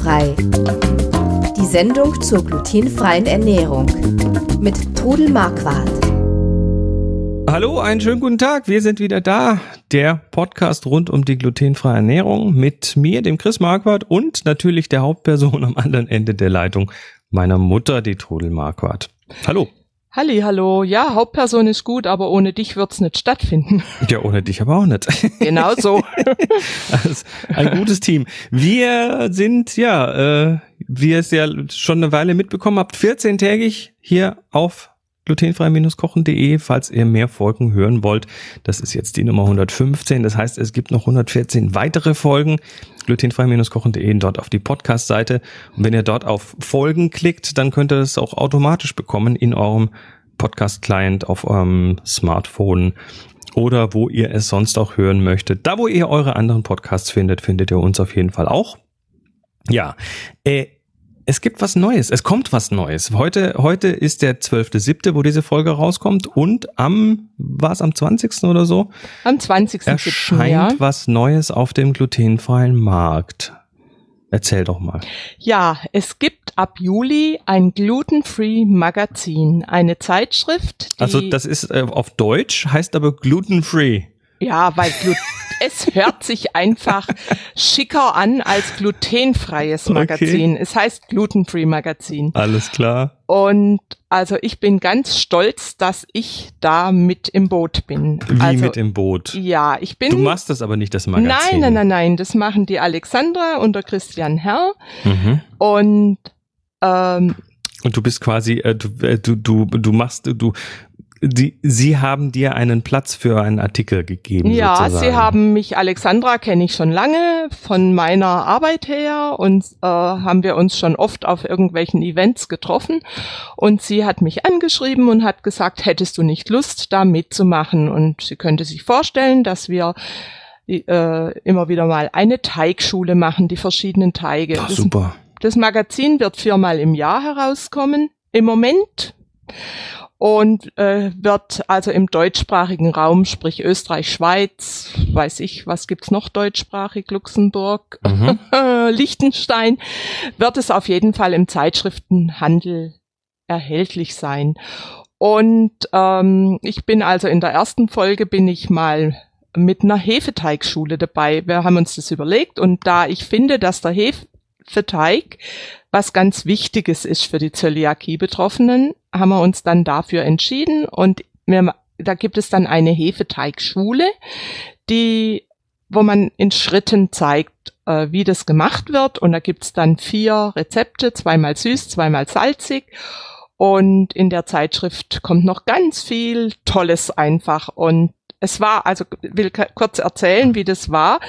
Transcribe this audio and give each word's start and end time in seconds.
Glutenfrei. 0.00 0.34
Die 1.56 1.66
Sendung 1.66 2.20
zur 2.22 2.44
glutenfreien 2.44 3.26
Ernährung 3.26 3.86
mit 4.60 4.96
Trudel 4.96 5.28
Marquardt. 5.28 5.90
Hallo, 7.48 7.80
einen 7.80 8.00
schönen 8.00 8.20
guten 8.20 8.38
Tag. 8.38 8.68
Wir 8.68 8.80
sind 8.80 9.00
wieder 9.00 9.20
da. 9.20 9.60
Der 9.92 10.14
Podcast 10.30 10.86
rund 10.86 11.10
um 11.10 11.24
die 11.24 11.36
glutenfreie 11.36 11.96
Ernährung 11.96 12.54
mit 12.54 12.96
mir, 12.96 13.22
dem 13.22 13.36
Chris 13.36 13.60
Marquardt 13.60 14.04
und 14.04 14.44
natürlich 14.44 14.88
der 14.88 15.02
Hauptperson 15.02 15.64
am 15.64 15.76
anderen 15.76 16.08
Ende 16.08 16.34
der 16.34 16.48
Leitung, 16.48 16.90
meiner 17.30 17.58
Mutter, 17.58 18.00
die 18.00 18.16
Trudel 18.16 18.50
Marquardt. 18.50 19.10
Hallo. 19.46 19.68
Halli, 20.12 20.40
hallo. 20.40 20.82
Ja, 20.82 21.14
Hauptperson 21.14 21.68
ist 21.68 21.84
gut, 21.84 22.08
aber 22.08 22.30
ohne 22.30 22.52
dich 22.52 22.74
wird's 22.74 23.00
nicht 23.00 23.16
stattfinden. 23.16 23.84
Ja, 24.08 24.20
ohne 24.22 24.42
dich 24.42 24.60
aber 24.60 24.78
auch 24.78 24.86
nicht. 24.86 25.06
Genau 25.38 25.74
so. 25.76 26.02
also, 26.90 27.24
ein 27.54 27.78
gutes 27.78 28.00
Team. 28.00 28.26
Wir 28.50 29.28
sind, 29.30 29.76
ja, 29.76 30.52
äh, 30.52 30.58
wie 30.78 31.10
ihr 31.10 31.20
es 31.20 31.30
ja 31.30 31.46
schon 31.70 31.98
eine 31.98 32.10
Weile 32.10 32.34
mitbekommen 32.34 32.80
habt, 32.80 32.96
14-tägig 32.96 33.90
hier 34.00 34.38
auf 34.50 34.90
glutenfrei-kochen.de, 35.26 36.58
falls 36.58 36.90
ihr 36.90 37.04
mehr 37.04 37.28
Folgen 37.28 37.72
hören 37.72 38.02
wollt. 38.02 38.26
Das 38.62 38.80
ist 38.80 38.94
jetzt 38.94 39.16
die 39.16 39.24
Nummer 39.24 39.42
115. 39.42 40.22
Das 40.22 40.36
heißt, 40.36 40.58
es 40.58 40.72
gibt 40.72 40.90
noch 40.90 41.02
114 41.02 41.74
weitere 41.74 42.14
Folgen. 42.14 42.58
glutenfrei-kochen.de 43.06 44.14
dort 44.14 44.38
auf 44.38 44.48
die 44.48 44.58
Podcast-Seite. 44.58 45.40
Und 45.76 45.84
wenn 45.84 45.94
ihr 45.94 46.02
dort 46.02 46.24
auf 46.24 46.56
Folgen 46.60 47.10
klickt, 47.10 47.58
dann 47.58 47.70
könnt 47.70 47.92
ihr 47.92 47.98
es 47.98 48.18
auch 48.18 48.34
automatisch 48.34 48.94
bekommen 48.94 49.36
in 49.36 49.54
eurem 49.54 49.90
Podcast-Client 50.38 51.28
auf 51.28 51.46
eurem 51.46 52.00
Smartphone 52.06 52.94
oder 53.54 53.92
wo 53.92 54.08
ihr 54.08 54.30
es 54.30 54.48
sonst 54.48 54.78
auch 54.78 54.96
hören 54.96 55.22
möchtet. 55.22 55.66
Da, 55.66 55.76
wo 55.76 55.86
ihr 55.86 56.08
eure 56.08 56.36
anderen 56.36 56.62
Podcasts 56.62 57.10
findet, 57.10 57.40
findet 57.40 57.70
ihr 57.70 57.78
uns 57.78 58.00
auf 58.00 58.16
jeden 58.16 58.30
Fall 58.30 58.48
auch. 58.48 58.78
Ja, 59.68 59.96
äh, 60.44 60.66
es 61.30 61.40
gibt 61.40 61.62
was 61.62 61.76
Neues. 61.76 62.10
Es 62.10 62.24
kommt 62.24 62.52
was 62.52 62.72
Neues. 62.72 63.12
Heute, 63.12 63.54
heute 63.56 63.86
ist 63.86 64.22
der 64.22 64.40
12.7., 64.40 65.14
wo 65.14 65.22
diese 65.22 65.42
Folge 65.42 65.70
rauskommt 65.70 66.26
und 66.26 66.76
am, 66.76 67.28
war 67.38 67.70
es 67.70 67.80
am 67.80 67.94
20. 67.94 68.42
oder 68.42 68.66
so? 68.66 68.90
Am 69.22 69.38
20. 69.38 69.86
erscheint 69.86 70.50
ja. 70.50 70.72
was 70.78 71.06
Neues 71.06 71.52
auf 71.52 71.72
dem 71.72 71.92
glutenfreien 71.92 72.74
Markt. 72.74 73.52
Erzähl 74.32 74.64
doch 74.64 74.80
mal. 74.80 75.00
Ja, 75.38 75.78
es 75.92 76.18
gibt 76.18 76.58
ab 76.58 76.80
Juli 76.80 77.38
ein 77.46 77.74
Gluten-Free 77.74 78.64
Magazin, 78.64 79.64
eine 79.64 80.00
Zeitschrift. 80.00 80.88
also 80.98 81.20
das 81.20 81.44
ist 81.44 81.70
äh, 81.70 81.86
auf 81.88 82.10
Deutsch, 82.10 82.66
heißt 82.66 82.96
aber 82.96 83.14
Gluten-Free. 83.14 84.02
Ja, 84.40 84.76
weil 84.76 84.92
Glut 85.00 85.16
es 85.60 85.94
hört 85.94 86.24
sich 86.24 86.56
einfach 86.56 87.06
schicker 87.56 88.16
an 88.16 88.40
als 88.40 88.76
glutenfreies 88.76 89.88
Magazin. 89.88 90.52
Okay. 90.52 90.62
Es 90.62 90.74
heißt 90.74 91.08
Glutenfree 91.08 91.66
Magazin. 91.66 92.30
Alles 92.34 92.70
klar. 92.70 93.18
Und 93.26 93.80
also 94.08 94.36
ich 94.42 94.58
bin 94.58 94.80
ganz 94.80 95.18
stolz, 95.18 95.76
dass 95.76 96.06
ich 96.12 96.50
da 96.60 96.90
mit 96.90 97.28
im 97.28 97.48
Boot 97.48 97.86
bin. 97.86 98.20
Wie 98.28 98.40
also, 98.40 98.64
mit 98.64 98.76
im 98.76 98.92
Boot? 98.92 99.34
Ja, 99.34 99.78
ich 99.80 99.98
bin. 99.98 100.10
Du 100.10 100.18
machst 100.18 100.50
das 100.50 100.62
aber 100.62 100.76
nicht, 100.76 100.94
das 100.94 101.06
Magazin. 101.06 101.28
Nein, 101.28 101.60
nein, 101.60 101.72
nein, 101.74 101.88
nein. 101.88 102.16
Das 102.16 102.34
machen 102.34 102.66
die 102.66 102.80
Alexandra 102.80 103.58
und 103.58 103.74
der 103.74 103.82
Christian 103.82 104.36
Herr. 104.36 104.72
Mhm. 105.04 105.40
Und 105.58 106.18
ähm, 106.82 107.36
und 107.82 107.96
du 107.96 108.02
bist 108.02 108.20
quasi, 108.20 108.58
äh, 108.58 108.74
du, 108.74 108.88
äh, 109.06 109.18
du, 109.18 109.36
du, 109.36 109.64
du 109.64 109.92
machst, 109.92 110.30
du 110.34 110.52
die, 111.22 111.58
Sie 111.62 111.98
haben 111.98 112.32
dir 112.32 112.54
einen 112.54 112.82
Platz 112.82 113.14
für 113.14 113.42
einen 113.42 113.58
Artikel 113.58 114.04
gegeben. 114.04 114.50
Ja, 114.50 114.76
sozusagen. 114.76 115.04
Sie 115.04 115.14
haben 115.14 115.52
mich, 115.52 115.76
Alexandra 115.76 116.38
kenne 116.38 116.64
ich 116.64 116.74
schon 116.74 116.90
lange 116.90 117.48
von 117.62 117.94
meiner 117.94 118.46
Arbeit 118.46 118.88
her 118.88 119.36
und 119.38 119.64
äh, 119.82 119.86
haben 119.86 120.42
wir 120.42 120.56
uns 120.56 120.78
schon 120.78 120.96
oft 120.96 121.26
auf 121.26 121.44
irgendwelchen 121.44 122.02
Events 122.02 122.48
getroffen. 122.48 123.00
Und 123.56 123.82
sie 123.82 124.06
hat 124.06 124.22
mich 124.22 124.46
angeschrieben 124.46 125.10
und 125.10 125.22
hat 125.22 125.42
gesagt, 125.42 125.84
hättest 125.84 126.16
du 126.16 126.22
nicht 126.22 126.48
Lust, 126.48 126.90
da 126.90 127.04
mitzumachen? 127.04 127.90
Und 127.90 128.22
sie 128.22 128.36
könnte 128.36 128.64
sich 128.64 128.82
vorstellen, 128.82 129.44
dass 129.44 129.68
wir 129.68 129.94
äh, 130.68 131.38
immer 131.40 131.68
wieder 131.68 131.84
mal 131.84 132.08
eine 132.14 132.40
Teigschule 132.40 133.14
machen, 133.14 133.46
die 133.46 133.58
verschiedenen 133.58 134.14
Teige. 134.14 134.58
Ach, 134.58 134.70
super. 134.70 135.14
Das, 135.40 135.52
das 135.52 135.56
Magazin 135.56 136.18
wird 136.18 136.38
viermal 136.38 136.78
im 136.78 136.94
Jahr 136.94 137.22
herauskommen. 137.22 138.08
Im 138.32 138.46
Moment 138.46 139.14
und 140.20 140.76
äh, 140.76 141.12
wird 141.16 141.62
also 141.66 141.90
im 141.90 142.06
deutschsprachigen 142.08 142.90
Raum, 142.90 143.24
sprich 143.24 143.64
Österreich, 143.64 144.12
Schweiz, 144.12 144.92
weiß 145.14 145.40
ich, 145.40 145.66
was 145.66 145.86
gibt's 145.86 146.10
noch 146.10 146.28
deutschsprachig, 146.28 147.10
Luxemburg, 147.10 147.98
mhm. 148.04 148.38
Liechtenstein, 148.90 149.78
wird 150.36 150.58
es 150.58 150.70
auf 150.70 150.88
jeden 150.88 151.14
Fall 151.14 151.32
im 151.32 151.48
Zeitschriftenhandel 151.48 152.96
erhältlich 153.46 154.14
sein. 154.14 154.56
Und 155.16 155.72
ähm, 155.94 156.58
ich 156.60 156.84
bin 156.84 157.00
also 157.02 157.26
in 157.26 157.40
der 157.40 157.52
ersten 157.52 157.88
Folge 157.88 158.26
bin 158.26 158.46
ich 158.46 158.68
mal 158.68 159.16
mit 159.56 159.82
einer 159.82 159.96
Hefeteigschule 159.96 160.98
dabei. 160.98 161.46
Wir 161.46 161.64
haben 161.64 161.78
uns 161.78 161.94
das 161.94 162.10
überlegt 162.10 162.58
und 162.58 162.86
da 162.86 163.06
ich 163.06 163.24
finde, 163.24 163.58
dass 163.58 163.80
der 163.80 163.92
Hefeteig 164.70 165.38
was 165.90 166.12
ganz 166.12 166.46
Wichtiges 166.46 167.04
ist 167.04 167.24
für 167.24 167.38
die 167.38 167.52
Zöliakie-Betroffenen, 167.52 168.94
haben 169.12 169.30
wir 169.30 169.40
uns 169.40 169.62
dann 169.62 169.84
dafür 169.84 170.22
entschieden. 170.22 170.84
Und 170.84 171.24
wir, 171.46 171.74
da 171.98 172.14
gibt 172.14 172.38
es 172.38 172.48
dann 172.48 172.66
eine 172.66 172.90
Hefeteigschule, 172.90 174.08
die, 174.88 175.46
wo 175.88 176.02
man 176.02 176.30
in 176.36 176.52
Schritten 176.52 177.10
zeigt, 177.10 177.74
äh, 177.86 178.08
wie 178.10 178.24
das 178.24 178.46
gemacht 178.46 178.92
wird. 178.92 179.18
Und 179.18 179.32
da 179.32 179.40
gibt's 179.40 179.72
dann 179.72 179.98
vier 179.98 180.52
Rezepte, 180.54 181.12
zweimal 181.12 181.56
süß, 181.56 181.88
zweimal 181.88 182.28
salzig. 182.28 182.92
Und 183.56 184.12
in 184.14 184.30
der 184.30 184.46
Zeitschrift 184.46 185.22
kommt 185.22 185.44
noch 185.44 185.64
ganz 185.64 186.02
viel 186.02 186.52
Tolles 186.64 187.10
einfach. 187.10 187.68
Und 187.68 188.14
es 188.38 188.60
war, 188.60 188.86
also 188.86 189.04
will 189.20 189.50
kurz 189.50 189.98
erzählen, 189.98 190.54
wie 190.54 190.64
das 190.64 190.90
war. 190.90 191.20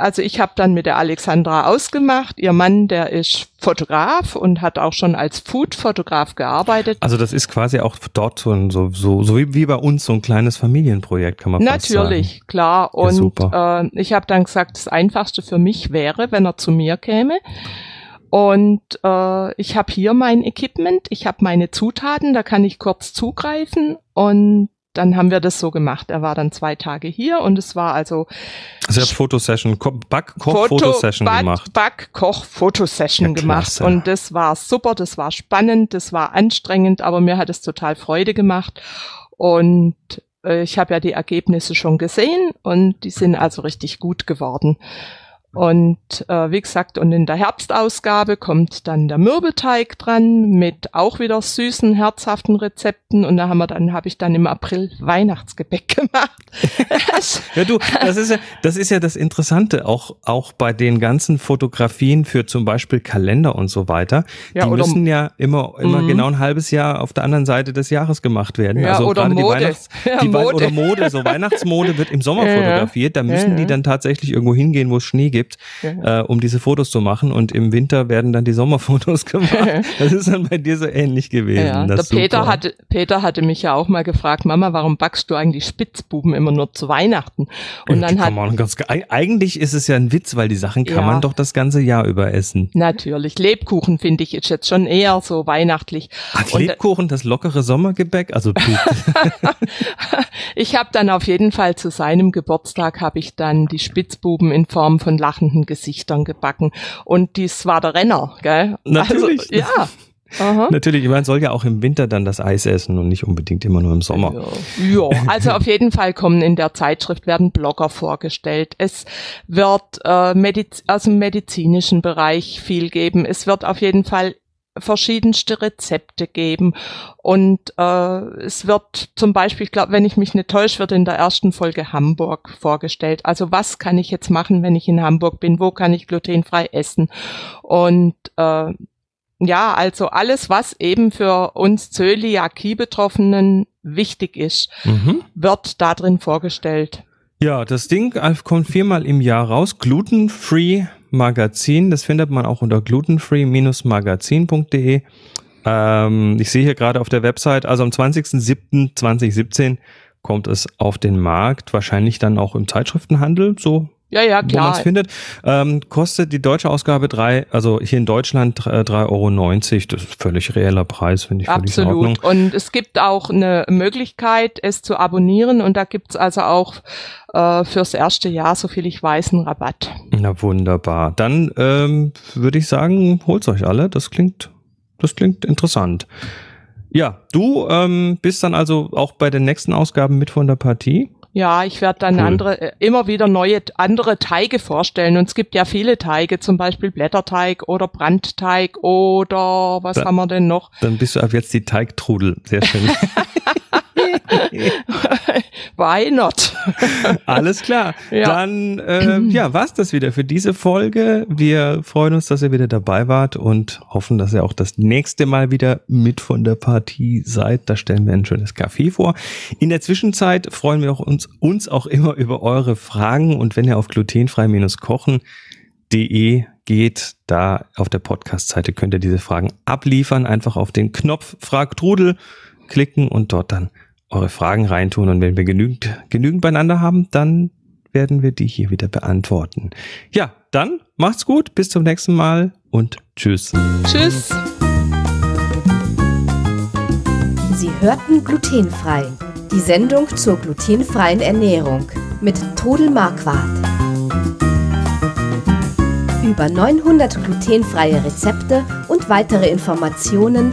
Also 0.00 0.22
ich 0.22 0.40
habe 0.40 0.52
dann 0.56 0.72
mit 0.72 0.86
der 0.86 0.96
Alexandra 0.96 1.66
ausgemacht. 1.66 2.38
Ihr 2.38 2.52
Mann, 2.52 2.88
der 2.88 3.10
ist 3.10 3.48
Fotograf 3.58 4.34
und 4.34 4.62
hat 4.62 4.78
auch 4.78 4.92
schon 4.92 5.14
als 5.14 5.40
Food-Fotograf 5.40 6.34
gearbeitet. 6.34 6.96
Also 7.00 7.16
das 7.16 7.32
ist 7.32 7.48
quasi 7.48 7.80
auch 7.80 7.96
dort 8.12 8.38
so, 8.38 8.52
ein, 8.52 8.70
so, 8.70 8.90
so, 8.90 9.22
so 9.22 9.36
wie, 9.36 9.52
wie 9.54 9.66
bei 9.66 9.74
uns 9.74 10.06
so 10.06 10.14
ein 10.14 10.22
kleines 10.22 10.56
Familienprojekt, 10.56 11.40
kann 11.40 11.52
man 11.52 11.62
Natürlich, 11.62 12.32
sagen. 12.32 12.46
klar. 12.46 12.94
Und 12.94 13.38
ja, 13.38 13.82
äh, 13.82 13.90
ich 13.92 14.12
habe 14.12 14.26
dann 14.26 14.44
gesagt, 14.44 14.76
das 14.76 14.88
Einfachste 14.88 15.42
für 15.42 15.58
mich 15.58 15.92
wäre, 15.92 16.32
wenn 16.32 16.46
er 16.46 16.56
zu 16.56 16.72
mir 16.72 16.96
käme. 16.96 17.38
Und 18.30 18.82
äh, 19.04 19.54
ich 19.60 19.76
habe 19.76 19.92
hier 19.92 20.14
mein 20.14 20.44
Equipment, 20.44 21.08
ich 21.10 21.26
habe 21.26 21.38
meine 21.40 21.70
Zutaten, 21.72 22.32
da 22.32 22.42
kann 22.42 22.64
ich 22.64 22.78
kurz 22.78 23.12
zugreifen 23.12 23.96
und 24.14 24.70
dann 24.92 25.16
haben 25.16 25.30
wir 25.30 25.40
das 25.40 25.60
so 25.60 25.70
gemacht. 25.70 26.10
Er 26.10 26.20
war 26.22 26.34
dann 26.34 26.50
zwei 26.50 26.74
Tage 26.74 27.08
hier 27.08 27.40
und 27.40 27.58
es 27.58 27.76
war 27.76 27.94
also. 27.94 28.26
Also 28.86 29.00
ihr 29.00 29.06
habt 29.06 29.14
Fotosession, 29.14 29.78
Back-Koch-Fotosession 29.78 31.26
Foto, 31.26 31.38
gemacht. 31.38 31.72
Back-Koch-Fotosession 31.72 33.28
ja, 33.28 33.40
gemacht. 33.40 33.80
Und 33.80 34.06
das 34.06 34.32
war 34.32 34.56
super, 34.56 34.94
das 34.94 35.16
war 35.16 35.30
spannend, 35.30 35.94
das 35.94 36.12
war 36.12 36.32
anstrengend, 36.34 37.02
aber 37.02 37.20
mir 37.20 37.36
hat 37.36 37.50
es 37.50 37.60
total 37.60 37.94
Freude 37.94 38.34
gemacht. 38.34 38.82
Und 39.36 39.94
äh, 40.44 40.62
ich 40.62 40.78
habe 40.78 40.94
ja 40.94 41.00
die 41.00 41.12
Ergebnisse 41.12 41.74
schon 41.74 41.98
gesehen 41.98 42.50
und 42.62 43.04
die 43.04 43.10
sind 43.10 43.36
also 43.36 43.62
richtig 43.62 44.00
gut 44.00 44.26
geworden. 44.26 44.76
Und 45.52 45.98
äh, 46.28 46.52
wie 46.52 46.60
gesagt, 46.60 46.96
und 46.96 47.10
in 47.10 47.26
der 47.26 47.34
Herbstausgabe 47.34 48.36
kommt 48.36 48.86
dann 48.86 49.08
der 49.08 49.18
Mürbeteig 49.18 49.98
dran 49.98 50.50
mit 50.50 50.94
auch 50.94 51.18
wieder 51.18 51.42
süßen, 51.42 51.92
herzhaften 51.94 52.54
Rezepten. 52.54 53.24
Und 53.24 53.36
da 53.36 53.48
haben 53.48 53.58
wir 53.58 53.66
dann, 53.66 53.92
habe 53.92 54.06
ich 54.06 54.16
dann 54.16 54.36
im 54.36 54.46
April 54.46 54.92
Weihnachtsgebäck 55.00 55.88
gemacht. 55.96 56.30
ja, 57.56 57.64
du, 57.64 57.78
das 58.00 58.16
ist 58.16 58.30
ja, 58.30 58.36
das 58.62 58.76
ist 58.76 58.90
ja 58.90 59.00
das 59.00 59.16
Interessante, 59.16 59.86
auch, 59.86 60.14
auch 60.22 60.52
bei 60.52 60.72
den 60.72 61.00
ganzen 61.00 61.38
Fotografien 61.38 62.24
für 62.24 62.46
zum 62.46 62.64
Beispiel 62.64 63.00
Kalender 63.00 63.56
und 63.56 63.68
so 63.68 63.88
weiter. 63.88 64.24
Ja, 64.54 64.66
die 64.66 64.70
müssen 64.70 65.04
ja 65.04 65.32
immer, 65.36 65.74
immer 65.80 66.02
mhm. 66.02 66.08
genau 66.08 66.26
ein 66.28 66.38
halbes 66.38 66.70
Jahr 66.70 67.00
auf 67.00 67.12
der 67.12 67.24
anderen 67.24 67.44
Seite 67.44 67.72
des 67.72 67.90
Jahres 67.90 68.22
gemacht 68.22 68.56
werden. 68.58 68.82
Ja, 68.82 68.92
also 68.92 69.08
oder 69.08 69.22
gerade 69.22 69.34
Mode. 69.34 69.58
die 69.58 69.64
Weihnachts, 69.64 69.88
die 70.22 70.28
Mode. 70.28 70.46
oder 70.54 70.70
Mode, 70.70 71.10
so 71.10 71.24
Weihnachtsmode 71.24 71.98
wird 71.98 72.12
im 72.12 72.22
Sommer 72.22 72.46
fotografiert. 72.46 73.16
Da 73.16 73.24
müssen 73.24 73.56
die 73.56 73.66
dann 73.66 73.82
tatsächlich 73.82 74.32
irgendwo 74.32 74.54
hingehen, 74.54 74.90
wo 74.90 74.98
es 74.98 75.04
Schnee 75.04 75.30
gibt 75.30 75.39
gibt, 75.40 75.56
ja. 75.82 76.20
äh, 76.20 76.22
um 76.22 76.40
diese 76.40 76.60
Fotos 76.60 76.90
zu 76.90 77.00
machen. 77.00 77.32
Und 77.32 77.52
im 77.52 77.72
Winter 77.72 78.08
werden 78.08 78.32
dann 78.32 78.44
die 78.44 78.52
Sommerfotos 78.52 79.24
gemacht. 79.32 79.56
das 79.98 80.12
ist 80.12 80.28
dann 80.28 80.44
bei 80.48 80.58
dir 80.58 80.76
so 80.76 80.86
ähnlich 80.86 81.30
gewesen. 81.30 81.66
Ja, 81.66 81.86
der 81.86 82.02
Peter 82.02 82.46
hatte, 82.46 82.74
Peter 82.88 83.22
hatte 83.22 83.42
mich 83.42 83.62
ja 83.62 83.74
auch 83.74 83.88
mal 83.88 84.04
gefragt, 84.04 84.44
Mama, 84.44 84.72
warum 84.72 84.96
backst 84.96 85.30
du 85.30 85.34
eigentlich 85.34 85.64
Spitzbuben 85.66 86.34
immer 86.34 86.52
nur 86.52 86.72
zu 86.72 86.88
Weihnachten? 86.88 87.48
Und 87.88 88.00
Ja, 88.00 88.08
dann 88.08 88.20
hat 88.20 88.56
ganz, 88.56 88.76
eigentlich 89.08 89.58
ist 89.60 89.72
es 89.72 89.86
ja 89.86 89.96
ein 89.96 90.12
Witz, 90.12 90.36
weil 90.36 90.48
die 90.48 90.56
Sachen 90.56 90.84
kann 90.84 90.96
Ja. 91.04 91.06
man 91.06 91.20
doch 91.20 91.32
das 91.32 91.54
ganze 91.54 91.80
Jahr 91.80 92.04
über 92.06 92.32
essen. 92.34 92.70
natürlich 92.74 93.38
Lebkuchen 93.38 93.98
finde 93.98 94.24
ich 94.24 94.34
ist 94.34 94.48
jetzt 94.50 94.68
schon 94.68 94.86
eher 94.86 95.20
so 95.22 95.46
weihnachtlich. 95.46 96.10
Hat 96.32 96.52
Und- 96.52 96.60
Lebkuchen 96.62 97.08
das 97.08 97.24
lockere 97.24 97.62
Sommergebäck? 97.62 98.34
Also 98.34 98.52
Ich 100.54 100.74
habe 100.76 100.90
dann 100.92 101.10
auf 101.10 101.26
jeden 101.26 101.52
Fall 101.52 101.74
zu 101.76 101.90
seinem 101.90 102.32
Geburtstag 102.32 103.00
habe 103.00 103.18
ich 103.18 103.34
dann 103.36 103.66
die 103.66 103.78
Spitzbuben 103.78 104.50
in 104.52 104.66
Form 104.66 104.98
von 105.00 105.16
lachenden 105.30 105.64
Gesichtern 105.64 106.24
gebacken 106.24 106.72
und 107.04 107.36
dies 107.36 107.66
war 107.66 107.80
der 107.80 107.94
Renner, 107.94 108.36
gell? 108.42 108.76
Natürlich. 108.84 109.40
Also, 109.40 109.54
ja. 109.54 109.88
Aha. 110.38 110.68
natürlich, 110.70 111.08
man 111.08 111.24
soll 111.24 111.42
ja 111.42 111.50
auch 111.50 111.64
im 111.64 111.82
Winter 111.82 112.06
dann 112.06 112.24
das 112.24 112.40
Eis 112.40 112.64
essen 112.64 112.98
und 112.98 113.08
nicht 113.08 113.24
unbedingt 113.24 113.64
immer 113.64 113.82
nur 113.82 113.92
im 113.92 114.02
Sommer. 114.02 114.32
Ja. 114.78 115.10
ja, 115.10 115.22
also 115.26 115.50
auf 115.50 115.66
jeden 115.66 115.90
Fall 115.90 116.12
kommen 116.12 116.40
in 116.40 116.54
der 116.54 116.72
Zeitschrift 116.72 117.26
werden 117.26 117.50
Blogger 117.50 117.88
vorgestellt. 117.88 118.74
Es 118.78 119.06
wird 119.48 120.00
äh, 120.04 120.34
Mediz 120.34 120.84
aus 120.86 121.04
dem 121.04 121.18
medizinischen 121.18 122.00
Bereich 122.00 122.60
viel 122.60 122.90
geben. 122.90 123.24
Es 123.24 123.48
wird 123.48 123.64
auf 123.64 123.80
jeden 123.80 124.04
Fall 124.04 124.36
verschiedenste 124.80 125.60
Rezepte 125.62 126.26
geben 126.26 126.74
und 127.16 127.72
äh, 127.78 128.18
es 128.44 128.66
wird 128.66 129.10
zum 129.16 129.32
Beispiel, 129.32 129.64
ich 129.64 129.72
glaube, 129.72 129.92
wenn 129.92 130.04
ich 130.04 130.16
mich 130.16 130.34
nicht 130.34 130.48
täusche, 130.48 130.78
wird 130.78 130.92
in 130.92 131.04
der 131.04 131.14
ersten 131.16 131.52
Folge 131.52 131.92
Hamburg 131.92 132.50
vorgestellt. 132.58 133.24
Also 133.24 133.50
was 133.52 133.78
kann 133.78 133.98
ich 133.98 134.10
jetzt 134.10 134.30
machen, 134.30 134.62
wenn 134.62 134.76
ich 134.76 134.88
in 134.88 135.02
Hamburg 135.02 135.40
bin? 135.40 135.58
Wo 135.60 135.70
kann 135.70 135.92
ich 135.92 136.06
glutenfrei 136.06 136.66
essen? 136.72 137.10
Und 137.62 138.14
äh, 138.36 138.72
ja, 139.42 139.72
also 139.74 140.08
alles, 140.08 140.50
was 140.50 140.74
eben 140.78 141.10
für 141.10 141.52
uns 141.52 141.90
Zöliakie-Betroffenen 141.90 143.66
wichtig 143.82 144.36
ist, 144.36 144.70
Mhm. 144.84 145.22
wird 145.34 145.80
da 145.80 145.94
drin 145.94 146.18
vorgestellt. 146.18 147.04
Ja, 147.42 147.64
das 147.64 147.88
Ding 147.88 148.12
äh, 148.16 148.34
kommt 148.44 148.66
viermal 148.66 149.06
im 149.06 149.22
Jahr 149.22 149.48
raus. 149.48 149.78
Glutenfree 149.78 150.84
Magazin. 151.10 151.90
Das 151.90 152.04
findet 152.04 152.28
man 152.28 152.44
auch 152.44 152.60
unter 152.60 152.82
glutenfree-magazin.de. 152.82 155.00
Ähm, 155.64 156.36
ich 156.38 156.50
sehe 156.50 156.64
hier 156.64 156.74
gerade 156.74 157.00
auf 157.00 157.08
der 157.08 157.22
Website, 157.22 157.64
also 157.64 157.82
am 157.82 157.88
20.07.2017 157.90 159.78
kommt 160.20 160.48
es 160.48 160.68
auf 160.78 160.98
den 160.98 161.18
Markt, 161.18 161.72
wahrscheinlich 161.72 162.18
dann 162.18 162.38
auch 162.38 162.54
im 162.54 162.68
Zeitschriftenhandel, 162.68 163.56
so 163.58 163.88
Ja, 164.10 164.22
ja, 164.22 164.38
wo 164.38 164.42
man 164.42 164.48
klar. 164.48 164.72
es 164.72 164.80
findet. 164.80 165.06
Ähm, 165.44 165.80
kostet 165.88 166.32
die 166.32 166.42
deutsche 166.42 166.68
Ausgabe 166.68 167.08
drei, 167.08 167.46
also 167.50 167.80
hier 167.80 167.98
in 167.98 168.06
Deutschland 168.06 168.66
äh, 168.66 168.80
3,90 168.80 169.08
Euro. 169.08 169.86
Das 169.88 170.02
ist 170.02 170.22
völlig 170.22 170.56
reeller 170.56 170.84
Preis, 170.84 171.24
finde 171.24 171.44
ich 171.44 171.50
völlig 171.50 171.78
in 171.78 171.86
Ordnung. 171.86 172.16
Absolut. 172.16 172.24
Und 172.24 172.54
es 172.54 172.72
gibt 172.72 172.98
auch 172.98 173.30
eine 173.30 173.64
Möglichkeit, 173.68 174.58
es 174.62 174.82
zu 174.82 174.96
abonnieren. 174.96 175.60
Und 175.60 175.76
da 175.76 175.84
gibt's 175.84 176.16
also 176.16 176.42
auch 176.42 176.74
äh, 177.32 177.64
fürs 177.64 177.94
erste 177.94 178.28
Jahr, 178.28 178.56
so 178.56 178.66
viel 178.66 178.86
ich 178.86 179.00
weiß, 179.00 179.32
einen 179.32 179.44
Rabatt. 179.44 179.90
Na 180.10 180.40
wunderbar. 180.42 181.12
Dann 181.12 181.52
ähm, 181.56 182.12
würde 182.34 182.58
ich 182.58 182.66
sagen, 182.66 183.20
holt's 183.26 183.48
euch 183.48 183.64
alle. 183.64 183.88
Das 183.88 184.10
klingt, 184.10 184.50
das 184.98 185.14
klingt 185.14 185.44
interessant. 185.44 186.08
Ja, 186.92 187.20
du 187.32 187.68
ähm, 187.68 188.18
bist 188.20 188.42
dann 188.42 188.54
also 188.54 188.90
auch 188.92 189.12
bei 189.12 189.30
den 189.30 189.44
nächsten 189.44 189.72
Ausgaben 189.72 190.18
mit 190.18 190.30
von 190.30 190.48
der 190.48 190.56
Partie. 190.56 191.10
Ja, 191.32 191.62
ich 191.64 191.80
werde 191.80 192.00
dann 192.00 192.16
Cool. 192.16 192.20
andere, 192.22 192.60
äh, 192.60 192.72
immer 192.80 193.06
wieder 193.06 193.28
neue, 193.28 193.62
andere 193.76 194.18
Teige 194.18 194.58
vorstellen. 194.58 195.16
Und 195.16 195.28
es 195.28 195.34
gibt 195.36 195.54
ja 195.54 195.64
viele 195.64 195.96
Teige, 195.96 196.40
zum 196.40 196.56
Beispiel 196.56 196.90
Blätterteig 196.90 197.68
oder 197.68 197.86
Brandteig 197.86 198.78
oder 198.82 199.78
was 199.82 199.94
Da- 199.96 200.06
haben 200.06 200.16
wir 200.16 200.26
denn 200.26 200.48
noch? 200.48 200.70
Dann 200.80 200.98
bist 200.98 201.14
du 201.16 201.20
ab 201.20 201.32
jetzt 201.32 201.54
die 201.54 201.64
Teigtrudel. 201.64 202.36
Sehr 202.44 202.62
schön. 202.64 202.90
Why 205.76 206.10
not? 206.10 206.52
Alles 207.26 207.62
klar. 207.62 207.94
Ja. 208.10 208.26
Dann 208.26 208.80
äh, 208.80 209.20
ja, 209.28 209.52
war's 209.52 209.72
das 209.72 209.92
wieder 209.92 210.10
für 210.10 210.24
diese 210.24 210.52
Folge. 210.52 211.26
Wir 211.28 211.82
freuen 211.84 212.14
uns, 212.14 212.26
dass 212.26 212.42
ihr 212.42 212.50
wieder 212.50 212.66
dabei 212.66 213.06
wart 213.08 213.36
und 213.36 213.80
hoffen, 213.88 214.18
dass 214.18 214.32
ihr 214.32 214.42
auch 214.42 214.52
das 214.52 214.78
nächste 214.78 215.26
Mal 215.26 215.52
wieder 215.52 215.82
mit 215.86 216.20
von 216.20 216.42
der 216.42 216.56
Partie 216.56 217.22
seid. 217.24 217.70
Da 217.70 217.76
stellen 217.76 218.04
wir 218.06 218.14
ein 218.14 218.24
schönes 218.24 218.56
Café 218.56 218.90
vor. 218.90 219.14
In 219.60 219.68
der 219.68 219.80
Zwischenzeit 219.80 220.52
freuen 220.52 220.82
wir 220.82 220.90
auch 220.90 220.98
uns, 220.98 221.28
uns 221.38 221.68
auch 221.68 221.86
immer 221.86 222.14
über 222.14 222.42
eure 222.42 222.74
Fragen 222.74 223.38
und 223.38 223.56
wenn 223.56 223.66
ihr 223.66 223.78
auf 223.78 223.86
glutenfrei-kochen.de 223.88 226.44
geht, 226.64 227.16
da 227.26 227.66
auf 227.76 227.88
der 227.88 227.98
Podcast-Seite 227.98 228.72
könnt 228.72 228.94
ihr 228.94 229.00
diese 229.00 229.18
Fragen 229.18 229.52
abliefern. 229.64 230.26
Einfach 230.26 230.56
auf 230.56 230.72
den 230.72 230.92
Knopf 230.92 231.36
Frag 231.40 231.76
Trudel 231.76 232.16
klicken 232.68 233.08
und 233.08 233.32
dort 233.32 233.52
dann 233.52 233.70
eure 234.10 234.28
Fragen 234.28 234.66
reintun. 234.66 235.08
Und 235.08 235.20
wenn 235.20 235.36
wir 235.36 235.44
genügend, 235.44 235.88
genügend 236.10 236.42
beieinander 236.42 236.80
haben, 236.80 237.08
dann 237.10 237.50
werden 237.92 238.22
wir 238.22 238.32
die 238.32 238.46
hier 238.46 238.70
wieder 238.70 238.88
beantworten. 238.88 239.70
Ja, 240.12 240.32
dann 240.50 240.80
macht's 240.96 241.24
gut, 241.24 241.54
bis 241.54 241.70
zum 241.70 241.82
nächsten 241.82 242.14
Mal 242.14 242.52
und 242.70 242.98
tschüss. 243.16 243.52
Tschüss. 243.84 244.30
Sie 247.54 247.70
hörten 247.80 248.24
glutenfrei. 248.24 249.04
Die 249.52 249.60
Sendung 249.60 250.08
zur 250.16 250.36
glutenfreien 250.36 251.20
Ernährung 251.20 251.86
mit 252.20 252.40
Trudel 252.56 252.90
Marquardt. 252.90 253.58
Über 256.24 256.48
900 256.48 257.24
glutenfreie 257.24 258.04
Rezepte 258.04 258.64
und 258.88 259.08
weitere 259.08 259.48
Informationen 259.48 260.52